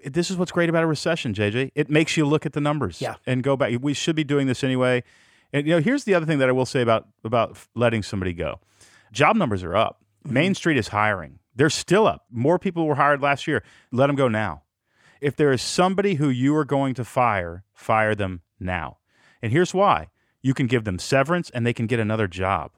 this 0.04 0.30
is 0.30 0.38
what's 0.38 0.52
great 0.52 0.70
about 0.70 0.84
a 0.84 0.88
recession, 0.88 1.34
JJ. 1.34 1.72
It 1.76 1.90
makes 1.90 2.18
you 2.18 2.26
look 2.26 2.46
at 2.46 2.54
the 2.54 2.62
numbers 2.62 3.02
Yeah. 3.02 3.16
and 3.26 3.44
go 3.44 3.56
back. 3.58 3.74
We 3.82 3.94
should 3.94 4.16
be 4.16 4.24
doing 4.24 4.48
this 4.48 4.64
anyway. 4.64 5.04
And 5.54 5.66
you 5.66 5.74
know, 5.76 5.82
here's 5.82 6.04
the 6.04 6.14
other 6.14 6.26
thing 6.26 6.40
that 6.40 6.50
I 6.50 6.52
will 6.52 6.66
say 6.66 6.82
about 6.82 7.08
about 7.24 7.58
letting 7.76 8.04
somebody 8.04 8.34
go. 8.34 8.60
Job 9.12 9.36
numbers 9.36 9.64
are 9.64 9.76
up. 9.76 10.02
Mm-hmm. 10.26 10.34
Main 10.34 10.56
Street 10.56 10.78
is 10.78 10.90
hiring. 10.90 11.40
They're 11.56 11.70
still 11.70 12.06
up. 12.08 12.26
More 12.32 12.60
people 12.60 12.86
were 12.86 12.96
hired 12.96 13.22
last 13.22 13.48
year. 13.48 13.64
Let 13.92 14.08
them 14.08 14.16
go 14.16 14.28
now. 14.28 14.64
If 15.22 15.36
there 15.36 15.52
is 15.52 15.62
somebody 15.62 16.14
who 16.16 16.30
you 16.30 16.56
are 16.56 16.64
going 16.66 16.94
to 16.96 17.04
fire, 17.04 17.64
fire 17.74 18.16
them 18.16 18.42
now. 18.60 18.98
And 19.42 19.52
here's 19.52 19.74
why. 19.74 20.08
You 20.42 20.54
can 20.54 20.68
give 20.68 20.84
them 20.86 21.00
severance 21.00 21.50
and 21.52 21.66
they 21.66 21.74
can 21.74 21.88
get 21.88 22.00
another 22.00 22.28
job. 22.28 22.72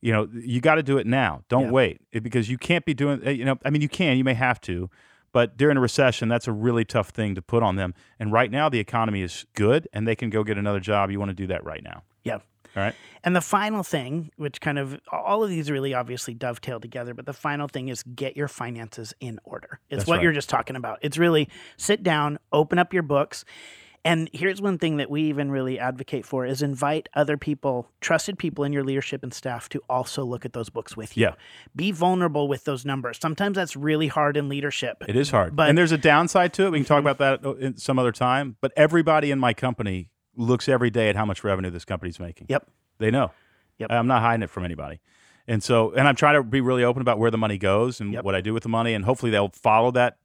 You 0.00 0.12
know, 0.12 0.28
you 0.32 0.60
got 0.60 0.76
to 0.76 0.82
do 0.82 0.98
it 0.98 1.06
now. 1.06 1.42
Don't 1.48 1.64
Yeah. 1.66 1.70
wait 1.72 2.00
It- 2.12 2.22
because 2.22 2.48
you 2.48 2.58
can't 2.58 2.84
be 2.84 2.94
doing, 2.94 3.26
uh, 3.26 3.30
you 3.30 3.44
know, 3.44 3.58
I 3.64 3.70
mean, 3.70 3.82
you 3.82 3.88
can, 3.88 4.16
you 4.16 4.24
may 4.24 4.34
have 4.34 4.60
to, 4.62 4.90
but 5.32 5.56
during 5.56 5.76
a 5.76 5.80
recession, 5.80 6.28
that's 6.28 6.46
a 6.46 6.52
really 6.52 6.84
tough 6.84 7.08
thing 7.10 7.34
to 7.34 7.42
put 7.42 7.62
on 7.62 7.76
them. 7.76 7.94
And 8.18 8.30
right 8.32 8.50
now, 8.50 8.68
the 8.68 8.78
economy 8.78 9.22
is 9.22 9.44
good 9.54 9.88
and 9.92 10.06
they 10.06 10.14
can 10.14 10.30
go 10.30 10.44
get 10.44 10.56
another 10.56 10.80
job. 10.80 11.10
You 11.10 11.18
want 11.18 11.30
to 11.30 11.34
do 11.34 11.46
that 11.48 11.64
right 11.64 11.82
now. 11.82 12.02
Yeah. 12.22 12.38
All 12.76 12.82
right. 12.84 12.94
And 13.24 13.34
the 13.34 13.40
final 13.40 13.82
thing, 13.82 14.30
which 14.36 14.60
kind 14.60 14.78
of 14.78 15.00
all 15.10 15.42
of 15.42 15.48
these 15.50 15.70
really 15.70 15.94
obviously 15.94 16.34
dovetail 16.34 16.78
together, 16.78 17.12
but 17.14 17.26
the 17.26 17.32
final 17.32 17.66
thing 17.66 17.88
is 17.88 18.02
get 18.02 18.36
your 18.36 18.46
finances 18.46 19.14
in 19.20 19.40
order. 19.42 19.80
It's 19.88 20.00
That's 20.00 20.08
what 20.08 20.16
right. 20.16 20.22
you're 20.22 20.32
just 20.32 20.48
talking 20.50 20.76
about. 20.76 20.98
It's 21.02 21.18
really 21.18 21.48
sit 21.76 22.02
down, 22.02 22.38
open 22.52 22.78
up 22.78 22.92
your 22.94 23.02
books. 23.02 23.44
And 24.04 24.30
here's 24.32 24.60
one 24.62 24.78
thing 24.78 24.96
that 24.98 25.10
we 25.10 25.22
even 25.24 25.50
really 25.50 25.78
advocate 25.78 26.24
for 26.24 26.46
is 26.46 26.62
invite 26.62 27.08
other 27.14 27.36
people, 27.36 27.88
trusted 28.00 28.38
people 28.38 28.64
in 28.64 28.72
your 28.72 28.84
leadership 28.84 29.22
and 29.22 29.34
staff 29.34 29.68
to 29.70 29.80
also 29.88 30.24
look 30.24 30.44
at 30.44 30.52
those 30.52 30.70
books 30.70 30.96
with 30.96 31.16
you. 31.16 31.22
Yeah. 31.24 31.34
Be 31.76 31.90
vulnerable 31.92 32.48
with 32.48 32.64
those 32.64 32.84
numbers. 32.84 33.18
Sometimes 33.20 33.56
that's 33.56 33.76
really 33.76 34.06
hard 34.08 34.36
in 34.36 34.48
leadership. 34.48 35.02
It 35.08 35.16
is 35.16 35.30
hard. 35.30 35.54
But- 35.56 35.68
and 35.68 35.76
there's 35.76 35.92
a 35.92 35.98
downside 35.98 36.52
to 36.54 36.66
it. 36.66 36.70
We 36.70 36.78
can 36.78 36.86
talk 36.86 37.00
about 37.00 37.18
that 37.18 37.44
in 37.60 37.76
some 37.76 37.98
other 37.98 38.12
time. 38.12 38.56
But 38.60 38.72
everybody 38.76 39.30
in 39.30 39.38
my 39.38 39.52
company 39.52 40.10
looks 40.36 40.68
every 40.68 40.90
day 40.90 41.08
at 41.08 41.16
how 41.16 41.24
much 41.24 41.42
revenue 41.44 41.70
this 41.70 41.84
company's 41.84 42.20
making. 42.20 42.46
Yep. 42.48 42.68
They 42.98 43.10
know. 43.10 43.32
Yep. 43.78 43.90
I'm 43.92 44.06
not 44.06 44.22
hiding 44.22 44.42
it 44.42 44.50
from 44.50 44.64
anybody. 44.64 45.00
And 45.46 45.62
so, 45.62 45.92
and 45.92 46.06
I'm 46.06 46.14
trying 46.14 46.34
to 46.34 46.42
be 46.42 46.60
really 46.60 46.84
open 46.84 47.00
about 47.00 47.18
where 47.18 47.30
the 47.30 47.38
money 47.38 47.58
goes 47.58 48.00
and 48.00 48.12
Yep. 48.12 48.24
what 48.24 48.34
I 48.34 48.40
do 48.40 48.52
with 48.54 48.62
the 48.62 48.68
money. 48.68 48.92
And 48.94 49.04
hopefully 49.04 49.30
they'll 49.32 49.48
follow 49.50 49.90
that 49.92 50.18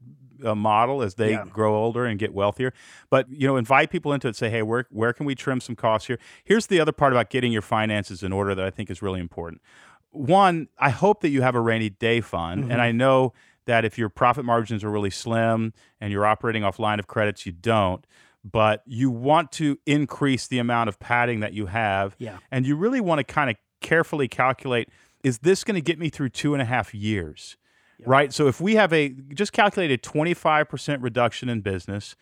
uh, 0.44 0.56
model 0.56 1.02
as 1.02 1.16
they 1.16 1.32
Yeah. 1.32 1.46
grow 1.46 1.76
older 1.76 2.06
and 2.06 2.20
get 2.20 2.34
wealthier. 2.34 2.74
But, 3.10 3.28
you 3.30 3.48
know, 3.48 3.56
invite 3.58 3.90
people 3.90 4.14
into 4.14 4.28
it. 4.28 4.36
Say, 4.36 4.50
hey, 4.50 4.62
where, 4.62 4.86
where 4.90 5.14
can 5.14 5.26
we 5.26 5.36
trim 5.36 5.62
some 5.62 5.76
costs 5.76 6.08
here? 6.08 6.20
Here's 6.44 6.68
the 6.68 6.80
other 6.80 6.92
part 6.92 7.14
about 7.14 7.30
getting 7.30 7.52
your 7.52 7.62
finances 7.62 8.24
in 8.24 8.32
order 8.34 8.54
that 8.56 8.66
I 8.66 8.70
think 8.70 8.90
is 8.90 9.02
really 9.02 9.20
important. 9.20 9.62
One, 10.12 10.68
I 10.78 10.90
hope 10.90 11.22
that 11.22 11.30
you 11.30 11.42
have 11.42 11.56
a 11.56 11.60
rainy 11.62 11.90
day 11.90 12.22
fund. 12.22 12.72
And 12.72 12.82
I 12.82 12.92
know 12.92 13.34
that 13.66 13.86
if 13.86 13.98
your 13.98 14.10
profit 14.10 14.46
margins 14.46 14.84
are 14.84 14.90
really 14.92 15.10
slim 15.10 15.74
and 16.00 16.12
you're 16.12 16.26
operating 16.26 16.64
off 16.64 16.78
line 16.80 17.00
of 17.00 17.08
credits, 17.08 17.46
you 17.46 17.52
don't. 17.52 18.06
But 18.44 18.84
you 18.86 19.10
want 19.10 19.52
to 19.54 19.80
increase 19.86 20.48
the 20.48 20.60
amount 20.60 20.90
of 20.90 21.00
padding 21.00 21.40
that 21.40 21.54
you 21.54 21.68
have. 21.68 22.16
Yeah. 22.20 22.40
And 22.52 22.68
you 22.68 22.76
really 22.76 23.00
want 23.00 23.20
to 23.20 23.24
kind 23.24 23.50
of 23.50 23.56
carefully 23.82 24.28
calculate 24.28 24.90
is 25.24 25.40
this 25.40 25.64
going 25.64 25.76
to 25.76 25.82
get 25.82 25.98
me 25.98 26.10
through 26.10 26.28
two 26.30 26.54
and 26.54 26.62
a 26.62 26.66
half 26.66 26.94
years? 26.94 27.56
Right. 28.06 28.34
So 28.34 28.48
if 28.48 28.60
we 28.60 28.76
have 28.76 28.92
a 28.92 29.10
just 29.10 29.54
calculated 29.54 30.04
25% 30.04 31.02
reduction 31.02 31.50
in 31.50 31.62
business 31.62 32.16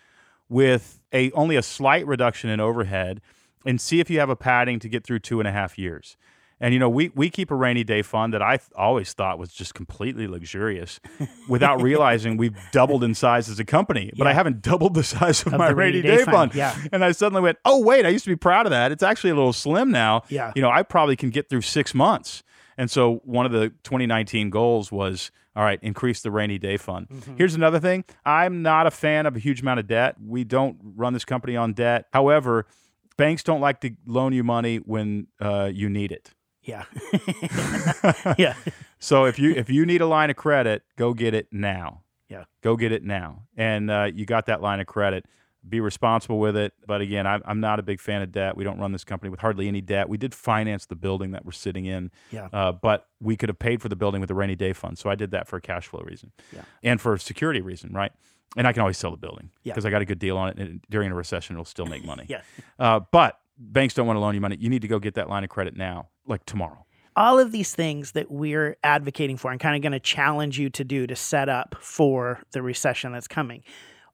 with 0.50 1.00
a 1.14 1.32
only 1.32 1.56
a 1.56 1.64
slight 1.64 2.06
reduction 2.06 2.50
in 2.50 2.60
overhead 2.60 3.22
and 3.66 3.80
see 3.80 4.00
if 4.00 4.10
you 4.10 4.20
have 4.20 4.30
a 4.30 4.36
padding 4.36 4.80
to 4.80 4.90
get 4.90 5.04
through 5.04 5.20
two 5.20 5.40
and 5.40 5.48
a 5.48 5.52
half 5.52 5.78
years. 5.78 6.18
And 6.60 6.76
you 6.76 6.80
know, 6.80 6.90
we 6.90 7.10
we 7.16 7.32
keep 7.32 7.50
a 7.50 7.56
rainy 7.56 7.84
day 7.84 8.04
fund 8.04 8.34
that 8.36 8.42
I 8.44 8.58
th- 8.58 8.70
always 8.76 9.14
thought 9.14 9.40
was 9.40 9.52
just 9.52 9.74
completely 9.74 10.28
luxurious, 10.28 11.00
without 11.50 11.82
realizing 11.82 12.38
we've 12.38 12.56
doubled 12.72 13.04
in 13.04 13.16
size 13.16 13.50
as 13.50 13.60
a 13.60 13.66
company. 13.66 14.12
But 14.16 14.28
I 14.28 14.34
haven't 14.34 14.62
doubled 14.62 14.94
the 14.94 15.04
size 15.04 15.44
of, 15.44 15.54
my 15.54 15.70
rainy, 15.70 15.98
rainy 15.98 16.02
day, 16.04 16.18
day 16.18 16.24
fund. 16.24 16.52
fund, 16.52 16.56
yeah. 16.56 16.76
And 16.92 17.04
I 17.04 17.14
suddenly 17.14 17.42
went, 17.42 17.58
oh 17.66 17.82
wait, 17.82 18.06
I 18.06 18.10
used 18.10 18.26
to 18.26 18.30
be 18.30 18.36
proud 18.36 18.68
of 18.68 18.70
that. 18.70 18.92
It's 18.92 19.02
actually 19.02 19.32
a 19.32 19.36
little 19.36 19.54
slim 19.54 19.90
now. 19.90 20.22
Yeah. 20.30 20.52
You 20.56 20.62
know, 20.62 20.70
I 20.70 20.84
probably 20.84 21.16
can 21.16 21.32
get 21.32 21.50
through 21.50 21.62
six 21.62 21.96
months. 21.96 22.44
And 22.82 22.90
so 22.90 23.22
one 23.26 23.46
of 23.46 23.52
the 23.52 23.70
2019 23.84 24.50
goals 24.50 24.92
was 24.92 25.30
All 25.56 25.64
right, 25.64 25.78
increase 25.84 26.22
the 26.22 26.32
rainy 26.32 26.58
day 26.58 26.78
fund. 26.78 27.10
Mm-hmm. 27.10 27.36
Here's 27.36 27.54
another 27.54 27.80
thing. 27.80 28.06
I'm 28.26 28.64
not 28.64 28.88
a 28.88 28.92
fan 28.92 29.28
of 29.28 29.36
a 29.36 29.40
huge 29.40 29.62
amount 29.62 29.80
of 29.80 29.86
debt. 29.86 30.16
We 30.20 30.44
don't 30.44 30.80
run 30.96 31.14
this 31.14 31.24
company 31.24 31.56
on 31.56 31.74
debt. 31.74 32.08
However, 32.12 32.66
banks 33.18 33.44
don't 33.44 33.62
like 33.62 33.82
to 33.82 33.92
loan 34.08 34.34
you 34.34 34.44
money 34.44 34.78
when 34.78 35.28
uh, 35.40 35.70
you 35.72 35.90
need 35.90 36.12
it. 36.12 36.34
Yeah. 36.64 36.86
yeah. 38.40 38.56
So 38.98 39.26
if 39.26 39.38
you 39.38 39.52
if 39.52 39.70
you 39.70 39.86
need 39.86 40.02
a 40.02 40.08
line 40.08 40.32
of 40.32 40.36
credit, 40.36 40.82
go 40.98 41.14
get 41.14 41.36
it 41.36 41.50
now. 41.52 42.02
Yeah. 42.30 42.46
Go 42.64 42.76
get 42.78 42.92
it 42.92 43.04
now. 43.04 43.44
And 43.56 43.92
uh, 43.92 44.10
you 44.12 44.26
got 44.26 44.48
that 44.48 44.60
line 44.60 44.80
of 44.80 44.88
credit. 44.88 45.26
Be 45.68 45.80
responsible 45.80 46.40
with 46.40 46.58
it. 46.58 46.74
But 46.86 47.02
again, 47.02 47.28
I'm, 47.28 47.42
I'm 47.46 47.60
not 47.60 47.80
a 47.80 47.84
big 47.84 48.00
fan 48.00 48.22
of 48.22 48.32
debt. 48.32 48.58
We 48.58 48.64
don't 48.64 48.80
run 48.80 48.92
this 48.92 49.04
company 49.04 49.30
with 49.30 49.40
hardly 49.40 49.68
any 49.68 49.82
debt. 49.82 50.10
We 50.10 50.18
did 50.18 50.34
finance 50.34 50.86
the 50.86 50.96
building 50.96 51.32
that 51.32 51.46
we're 51.46 51.52
sitting 51.52 51.86
in. 51.86 52.12
Yeah. 52.32 52.50
Uh, 52.52 52.72
but 52.72 53.08
we 53.20 53.38
could 53.38 53.50
have 53.50 53.60
paid 53.60 53.82
for 53.82 53.90
the 53.90 53.96
building 53.96 54.22
with 54.22 54.32
a 54.32 54.34
rainy 54.34 54.56
day 54.56 54.74
fund. 54.74 54.98
So 54.98 55.10
I 55.10 55.16
did 55.16 55.32
that 55.32 55.48
for 55.48 55.58
a 55.58 55.62
cash 55.62 55.88
flow 55.88 56.02
reason. 56.02 56.32
Yeah. 56.54 56.62
And 56.84 57.00
for 57.00 57.14
a 57.14 57.20
security 57.20 57.62
reason, 57.62 57.94
right? 57.94 58.12
And 58.58 58.68
I 58.68 58.74
can 58.74 58.82
always 58.82 58.98
sell 58.98 59.12
the 59.12 59.18
building 59.18 59.50
because 59.64 59.84
yeah. 59.84 59.90
I 59.90 59.92
got 59.92 60.02
a 60.02 60.06
good 60.06 60.20
deal 60.20 60.38
on 60.38 60.50
it. 60.50 60.58
And 60.58 60.82
during 60.90 61.12
a 61.12 61.16
recession, 61.16 61.56
it'll 61.56 61.66
still 61.66 61.86
make 61.86 62.04
money. 62.04 62.26
yeah. 62.30 62.42
Uh, 62.80 63.02
but 63.12 63.40
banks 63.58 63.94
don't 63.94 64.08
want 64.08 64.18
to 64.18 64.22
loan 64.22 64.36
you 64.36 64.42
money. 64.42 64.58
You 64.60 64.70
need 64.70 64.82
to 64.82 64.88
go 64.88 65.00
get 65.00 65.14
that 65.16 65.30
line 65.30 65.44
of 65.44 65.50
credit 65.50 65.76
now, 65.78 66.10
like 66.26 66.46
tomorrow 66.46 66.86
all 67.16 67.40
of 67.40 67.52
these 67.52 67.76
things 67.76 68.14
that 68.14 68.32
we're 68.32 68.78
advocating 68.84 69.36
for 69.36 69.52
and 69.52 69.60
kind 69.60 69.76
of 69.76 69.82
going 69.82 69.92
to 69.92 70.00
challenge 70.00 70.58
you 70.58 70.70
to 70.70 70.84
do 70.84 71.06
to 71.06 71.16
set 71.16 71.50
up 71.50 71.76
for 71.82 72.42
the 72.52 72.62
recession 72.62 73.12
that's 73.12 73.28
coming 73.28 73.64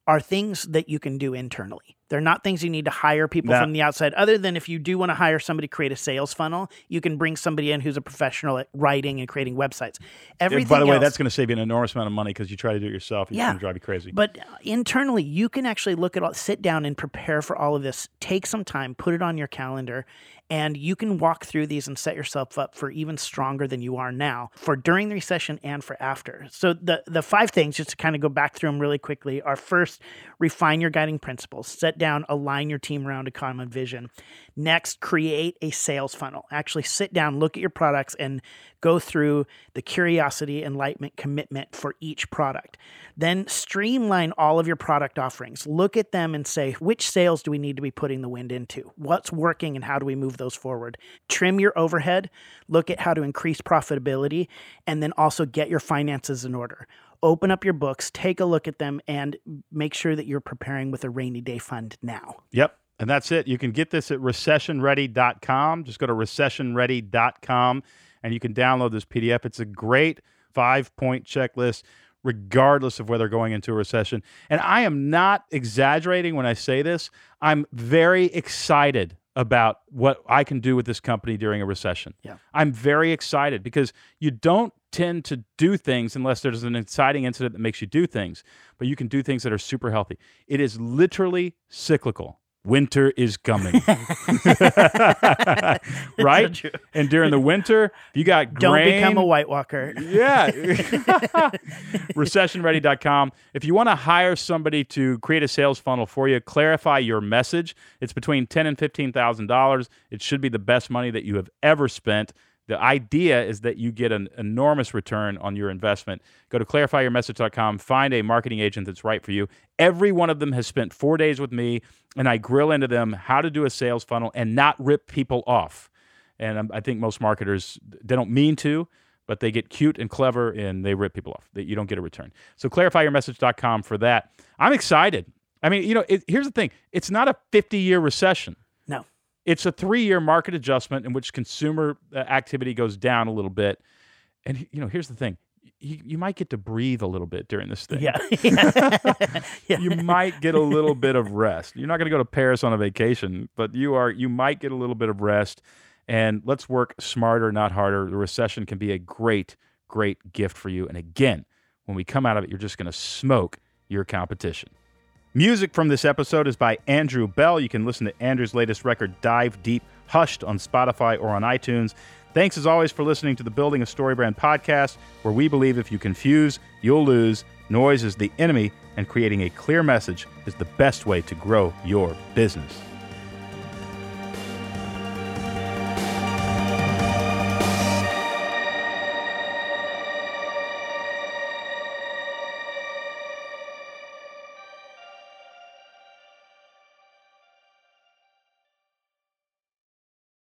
are 0.08 0.20
things 0.20 0.64
that 0.64 0.88
you 0.88 0.98
can 0.98 1.18
do 1.18 1.34
internally. 1.34 1.97
They're 2.08 2.20
not 2.20 2.42
things 2.44 2.64
you 2.64 2.70
need 2.70 2.86
to 2.86 2.90
hire 2.90 3.28
people 3.28 3.54
from 3.60 3.72
the 3.72 3.82
outside, 3.82 4.14
other 4.14 4.38
than 4.38 4.56
if 4.56 4.68
you 4.68 4.78
do 4.78 4.98
want 4.98 5.10
to 5.10 5.14
hire 5.14 5.38
somebody 5.38 5.68
to 5.68 5.72
create 5.72 5.92
a 5.92 5.96
sales 5.96 6.32
funnel, 6.32 6.70
you 6.88 7.00
can 7.00 7.16
bring 7.16 7.36
somebody 7.36 7.72
in 7.72 7.80
who's 7.80 7.96
a 7.96 8.00
professional 8.00 8.58
at 8.58 8.68
writing 8.72 9.20
and 9.20 9.28
creating 9.28 9.56
websites. 9.56 9.98
Everything 10.40 10.68
By 10.68 10.80
the 10.80 10.86
way, 10.86 10.96
else, 10.96 11.02
that's 11.02 11.16
going 11.16 11.24
to 11.26 11.30
save 11.30 11.50
you 11.50 11.56
an 11.56 11.62
enormous 11.62 11.94
amount 11.94 12.06
of 12.06 12.12
money 12.12 12.30
because 12.30 12.50
you 12.50 12.56
try 12.56 12.72
to 12.72 12.80
do 12.80 12.86
it 12.86 12.92
yourself. 12.92 13.30
It's 13.30 13.36
Yeah. 13.36 13.48
going 13.48 13.56
to 13.56 13.60
drive 13.60 13.76
you 13.76 13.80
crazy. 13.80 14.10
But 14.12 14.38
uh, 14.38 14.42
internally, 14.62 15.22
you 15.22 15.48
can 15.48 15.66
actually 15.66 15.94
look 15.96 16.16
at 16.16 16.22
all, 16.22 16.32
sit 16.34 16.62
down 16.62 16.84
and 16.84 16.96
prepare 16.96 17.42
for 17.42 17.56
all 17.56 17.76
of 17.76 17.82
this. 17.82 18.08
Take 18.20 18.46
some 18.46 18.64
time, 18.64 18.94
put 18.94 19.14
it 19.14 19.22
on 19.22 19.36
your 19.36 19.48
calendar, 19.48 20.06
and 20.50 20.76
you 20.76 20.96
can 20.96 21.18
walk 21.18 21.44
through 21.44 21.66
these 21.66 21.86
and 21.86 21.98
set 21.98 22.16
yourself 22.16 22.56
up 22.56 22.74
for 22.74 22.90
even 22.90 23.18
stronger 23.18 23.66
than 23.66 23.82
you 23.82 23.96
are 23.96 24.10
now 24.10 24.50
for 24.54 24.76
during 24.76 25.10
the 25.10 25.14
recession 25.14 25.60
and 25.62 25.84
for 25.84 26.00
after. 26.02 26.46
So 26.50 26.72
the 26.72 27.02
the 27.06 27.22
five 27.22 27.50
things, 27.50 27.76
just 27.76 27.90
to 27.90 27.96
kind 27.96 28.14
of 28.14 28.22
go 28.22 28.30
back 28.30 28.54
through 28.54 28.70
them 28.70 28.78
really 28.78 28.98
quickly, 28.98 29.42
are 29.42 29.56
first, 29.56 30.00
refine 30.38 30.80
your 30.80 30.90
guiding 30.90 31.18
principles. 31.18 31.68
Set 31.68 31.97
down, 31.98 32.24
align 32.28 32.70
your 32.70 32.78
team 32.78 33.06
around 33.06 33.28
a 33.28 33.32
common 33.32 33.68
vision. 33.68 34.10
Next, 34.56 35.00
create 35.00 35.56
a 35.60 35.70
sales 35.70 36.14
funnel. 36.14 36.46
Actually 36.50 36.82
sit 36.84 37.12
down, 37.12 37.38
look 37.38 37.56
at 37.56 37.60
your 37.60 37.70
products, 37.70 38.14
and 38.14 38.40
go 38.80 38.98
through 38.98 39.46
the 39.74 39.82
curiosity, 39.82 40.62
enlightenment, 40.62 41.16
commitment 41.16 41.74
for 41.74 41.94
each 42.00 42.30
product. 42.30 42.76
Then 43.16 43.46
streamline 43.48 44.32
all 44.38 44.58
of 44.60 44.66
your 44.66 44.76
product 44.76 45.18
offerings. 45.18 45.66
Look 45.66 45.96
at 45.96 46.12
them 46.12 46.34
and 46.34 46.46
say, 46.46 46.72
which 46.72 47.10
sales 47.10 47.42
do 47.42 47.50
we 47.50 47.58
need 47.58 47.76
to 47.76 47.82
be 47.82 47.90
putting 47.90 48.22
the 48.22 48.28
wind 48.28 48.52
into? 48.52 48.92
What's 48.96 49.32
working 49.32 49.74
and 49.74 49.84
how 49.84 49.98
do 49.98 50.06
we 50.06 50.14
move 50.14 50.36
those 50.36 50.54
forward? 50.54 50.98
Trim 51.28 51.58
your 51.58 51.76
overhead, 51.76 52.30
look 52.68 52.90
at 52.90 53.00
how 53.00 53.14
to 53.14 53.22
increase 53.22 53.60
profitability, 53.60 54.46
and 54.86 55.02
then 55.02 55.12
also 55.16 55.44
get 55.44 55.68
your 55.68 55.80
finances 55.80 56.44
in 56.44 56.54
order. 56.54 56.86
Open 57.22 57.50
up 57.50 57.64
your 57.64 57.74
books, 57.74 58.10
take 58.12 58.40
a 58.40 58.44
look 58.44 58.68
at 58.68 58.78
them, 58.78 59.00
and 59.06 59.36
make 59.72 59.94
sure 59.94 60.14
that 60.14 60.26
you're 60.26 60.40
preparing 60.40 60.90
with 60.90 61.04
a 61.04 61.10
rainy 61.10 61.40
day 61.40 61.58
fund 61.58 61.96
now. 62.02 62.36
Yep. 62.52 62.76
And 63.00 63.08
that's 63.08 63.30
it. 63.30 63.46
You 63.46 63.58
can 63.58 63.70
get 63.70 63.90
this 63.90 64.10
at 64.10 64.18
recessionready.com. 64.18 65.84
Just 65.84 65.98
go 65.98 66.06
to 66.06 66.12
recessionready.com 66.12 67.82
and 68.22 68.34
you 68.34 68.40
can 68.40 68.54
download 68.54 68.90
this 68.92 69.04
PDF. 69.04 69.44
It's 69.44 69.60
a 69.60 69.64
great 69.64 70.20
five 70.52 70.94
point 70.96 71.24
checklist, 71.24 71.82
regardless 72.24 72.98
of 72.98 73.08
whether 73.08 73.28
going 73.28 73.52
into 73.52 73.70
a 73.70 73.74
recession. 73.74 74.22
And 74.50 74.60
I 74.60 74.80
am 74.80 75.10
not 75.10 75.44
exaggerating 75.50 76.34
when 76.34 76.46
I 76.46 76.54
say 76.54 76.82
this. 76.82 77.10
I'm 77.40 77.66
very 77.72 78.26
excited 78.26 79.16
about 79.36 79.80
what 79.90 80.20
I 80.26 80.42
can 80.42 80.58
do 80.58 80.74
with 80.74 80.84
this 80.84 80.98
company 80.98 81.36
during 81.36 81.62
a 81.62 81.66
recession. 81.66 82.14
Yeah. 82.22 82.38
I'm 82.52 82.72
very 82.72 83.12
excited 83.12 83.62
because 83.62 83.92
you 84.18 84.32
don't 84.32 84.72
tend 84.90 85.24
to 85.26 85.44
do 85.56 85.76
things 85.76 86.16
unless 86.16 86.40
there's 86.40 86.64
an 86.64 86.76
exciting 86.76 87.24
incident 87.24 87.52
that 87.54 87.60
makes 87.60 87.80
you 87.80 87.86
do 87.86 88.06
things, 88.06 88.42
but 88.78 88.88
you 88.88 88.96
can 88.96 89.08
do 89.08 89.22
things 89.22 89.42
that 89.42 89.52
are 89.52 89.58
super 89.58 89.90
healthy. 89.90 90.18
It 90.46 90.60
is 90.60 90.80
literally 90.80 91.54
cyclical 91.68 92.40
winter 92.64 93.10
is 93.16 93.36
coming. 93.36 93.72
right? 96.18 96.52
true. 96.54 96.70
And 96.94 97.08
during 97.08 97.30
the 97.30 97.40
winter, 97.40 97.92
you 98.14 98.24
got 98.24 98.54
Don't 98.54 98.72
grain. 98.72 99.00
become 99.00 99.16
a 99.16 99.24
White 99.24 99.48
Walker. 99.48 99.94
yeah. 99.98 100.50
Recessionready.com. 102.14 103.32
If 103.54 103.64
you 103.64 103.74
want 103.74 103.88
to 103.88 103.94
hire 103.94 104.36
somebody 104.36 104.84
to 104.84 105.18
create 105.20 105.42
a 105.42 105.48
sales 105.48 105.78
funnel 105.78 106.06
for 106.06 106.28
you, 106.28 106.40
clarify 106.40 106.98
your 106.98 107.20
message. 107.20 107.74
It's 108.00 108.12
between 108.12 108.46
ten 108.46 108.66
and 108.66 108.78
fifteen 108.78 109.12
thousand 109.12 109.46
dollars. 109.46 109.88
It 110.10 110.22
should 110.22 110.40
be 110.40 110.48
the 110.48 110.58
best 110.58 110.90
money 110.90 111.10
that 111.10 111.24
you 111.24 111.36
have 111.36 111.48
ever 111.62 111.88
spent. 111.88 112.32
The 112.68 112.80
idea 112.80 113.42
is 113.42 113.62
that 113.62 113.78
you 113.78 113.90
get 113.90 114.12
an 114.12 114.28
enormous 114.36 114.94
return 114.94 115.38
on 115.38 115.56
your 115.56 115.70
investment. 115.70 116.22
Go 116.50 116.58
to 116.58 116.64
clarifyyourmessage.com, 116.64 117.78
find 117.78 118.14
a 118.14 118.22
marketing 118.22 118.60
agent 118.60 118.86
that's 118.86 119.02
right 119.02 119.24
for 119.24 119.32
you. 119.32 119.48
Every 119.78 120.12
one 120.12 120.30
of 120.30 120.38
them 120.38 120.52
has 120.52 120.66
spent 120.66 120.92
four 120.92 121.16
days 121.16 121.40
with 121.40 121.50
me, 121.50 121.80
and 122.16 122.28
I 122.28 122.36
grill 122.36 122.70
into 122.70 122.86
them 122.86 123.14
how 123.14 123.40
to 123.40 123.50
do 123.50 123.64
a 123.64 123.70
sales 123.70 124.04
funnel 124.04 124.30
and 124.34 124.54
not 124.54 124.76
rip 124.78 125.06
people 125.06 125.42
off. 125.46 125.90
And 126.38 126.70
I 126.72 126.80
think 126.80 127.00
most 127.00 127.20
marketers, 127.20 127.78
they 128.04 128.14
don't 128.14 128.30
mean 128.30 128.54
to, 128.56 128.86
but 129.26 129.40
they 129.40 129.50
get 129.50 129.70
cute 129.70 129.98
and 129.98 130.08
clever 130.08 130.50
and 130.50 130.84
they 130.84 130.94
rip 130.94 131.14
people 131.14 131.32
off. 131.32 131.48
That 131.54 131.64
you 131.64 131.74
don't 131.74 131.88
get 131.88 131.98
a 131.98 132.02
return. 132.02 132.32
So 132.56 132.68
clarifyyourmessage.com 132.68 133.82
for 133.82 133.98
that. 133.98 134.30
I'm 134.58 134.72
excited. 134.72 135.26
I 135.62 135.70
mean, 135.70 135.82
you 135.84 135.94
know, 135.94 136.04
it, 136.08 136.22
here's 136.28 136.46
the 136.46 136.52
thing: 136.52 136.70
it's 136.92 137.10
not 137.10 137.28
a 137.28 137.36
50 137.50 137.78
year 137.78 137.98
recession. 137.98 138.56
It's 139.48 139.64
a 139.64 139.72
three 139.72 140.02
year 140.04 140.20
market 140.20 140.54
adjustment 140.54 141.06
in 141.06 141.14
which 141.14 141.32
consumer 141.32 141.96
uh, 142.14 142.18
activity 142.18 142.74
goes 142.74 142.98
down 142.98 143.28
a 143.28 143.32
little 143.32 143.50
bit. 143.50 143.80
And 144.44 144.66
you 144.70 144.80
know, 144.80 144.88
here's 144.88 145.08
the 145.08 145.14
thing: 145.14 145.38
you, 145.80 145.98
you 146.04 146.18
might 146.18 146.36
get 146.36 146.50
to 146.50 146.58
breathe 146.58 147.00
a 147.00 147.06
little 147.06 147.26
bit 147.26 147.48
during 147.48 147.68
this 147.68 147.86
thing. 147.86 148.00
Yeah. 148.00 148.18
yeah. 149.66 149.78
you 149.78 149.90
might 149.90 150.40
get 150.42 150.54
a 150.54 150.60
little 150.60 150.94
bit 150.94 151.16
of 151.16 151.30
rest. 151.30 151.76
You're 151.76 151.88
not 151.88 151.96
going 151.96 152.06
to 152.06 152.10
go 152.10 152.18
to 152.18 152.26
Paris 152.26 152.62
on 152.62 152.74
a 152.74 152.76
vacation, 152.76 153.48
but 153.56 153.74
you 153.74 153.94
are. 153.94 154.10
You 154.10 154.28
might 154.28 154.60
get 154.60 154.70
a 154.70 154.76
little 154.76 154.94
bit 154.94 155.08
of 155.08 155.22
rest. 155.22 155.62
And 156.06 156.42
let's 156.44 156.68
work 156.68 156.94
smarter, 156.98 157.50
not 157.50 157.72
harder. 157.72 158.08
The 158.08 158.16
recession 158.16 158.66
can 158.66 158.78
be 158.78 158.92
a 158.92 158.98
great, 158.98 159.56
great 159.88 160.32
gift 160.32 160.56
for 160.56 160.68
you. 160.68 160.86
And 160.88 160.96
again, 160.96 161.44
when 161.86 161.96
we 161.96 162.04
come 162.04 162.26
out 162.26 162.36
of 162.36 162.44
it, 162.44 162.50
you're 162.50 162.58
just 162.58 162.78
going 162.78 162.86
to 162.86 162.92
smoke 162.92 163.58
your 163.88 164.04
competition. 164.04 164.70
Music 165.38 165.72
from 165.72 165.86
this 165.86 166.04
episode 166.04 166.48
is 166.48 166.56
by 166.56 166.76
Andrew 166.88 167.28
Bell. 167.28 167.60
You 167.60 167.68
can 167.68 167.84
listen 167.84 168.06
to 168.06 168.20
Andrew's 168.20 168.54
latest 168.54 168.84
record, 168.84 169.14
Dive 169.20 169.62
Deep, 169.62 169.84
Hushed, 170.08 170.42
on 170.42 170.58
Spotify 170.58 171.16
or 171.16 171.28
on 171.28 171.42
iTunes. 171.42 171.94
Thanks 172.34 172.58
as 172.58 172.66
always 172.66 172.90
for 172.90 173.04
listening 173.04 173.36
to 173.36 173.44
the 173.44 173.50
Building 173.50 173.80
a 173.80 173.84
StoryBrand 173.84 174.36
podcast, 174.36 174.96
where 175.22 175.32
we 175.32 175.46
believe 175.46 175.78
if 175.78 175.92
you 175.92 175.98
confuse, 176.00 176.58
you'll 176.82 177.04
lose. 177.04 177.44
Noise 177.68 178.02
is 178.02 178.16
the 178.16 178.32
enemy, 178.40 178.72
and 178.96 179.08
creating 179.08 179.42
a 179.42 179.50
clear 179.50 179.84
message 179.84 180.26
is 180.46 180.56
the 180.56 180.64
best 180.76 181.06
way 181.06 181.22
to 181.22 181.36
grow 181.36 181.72
your 181.84 182.16
business. 182.34 182.80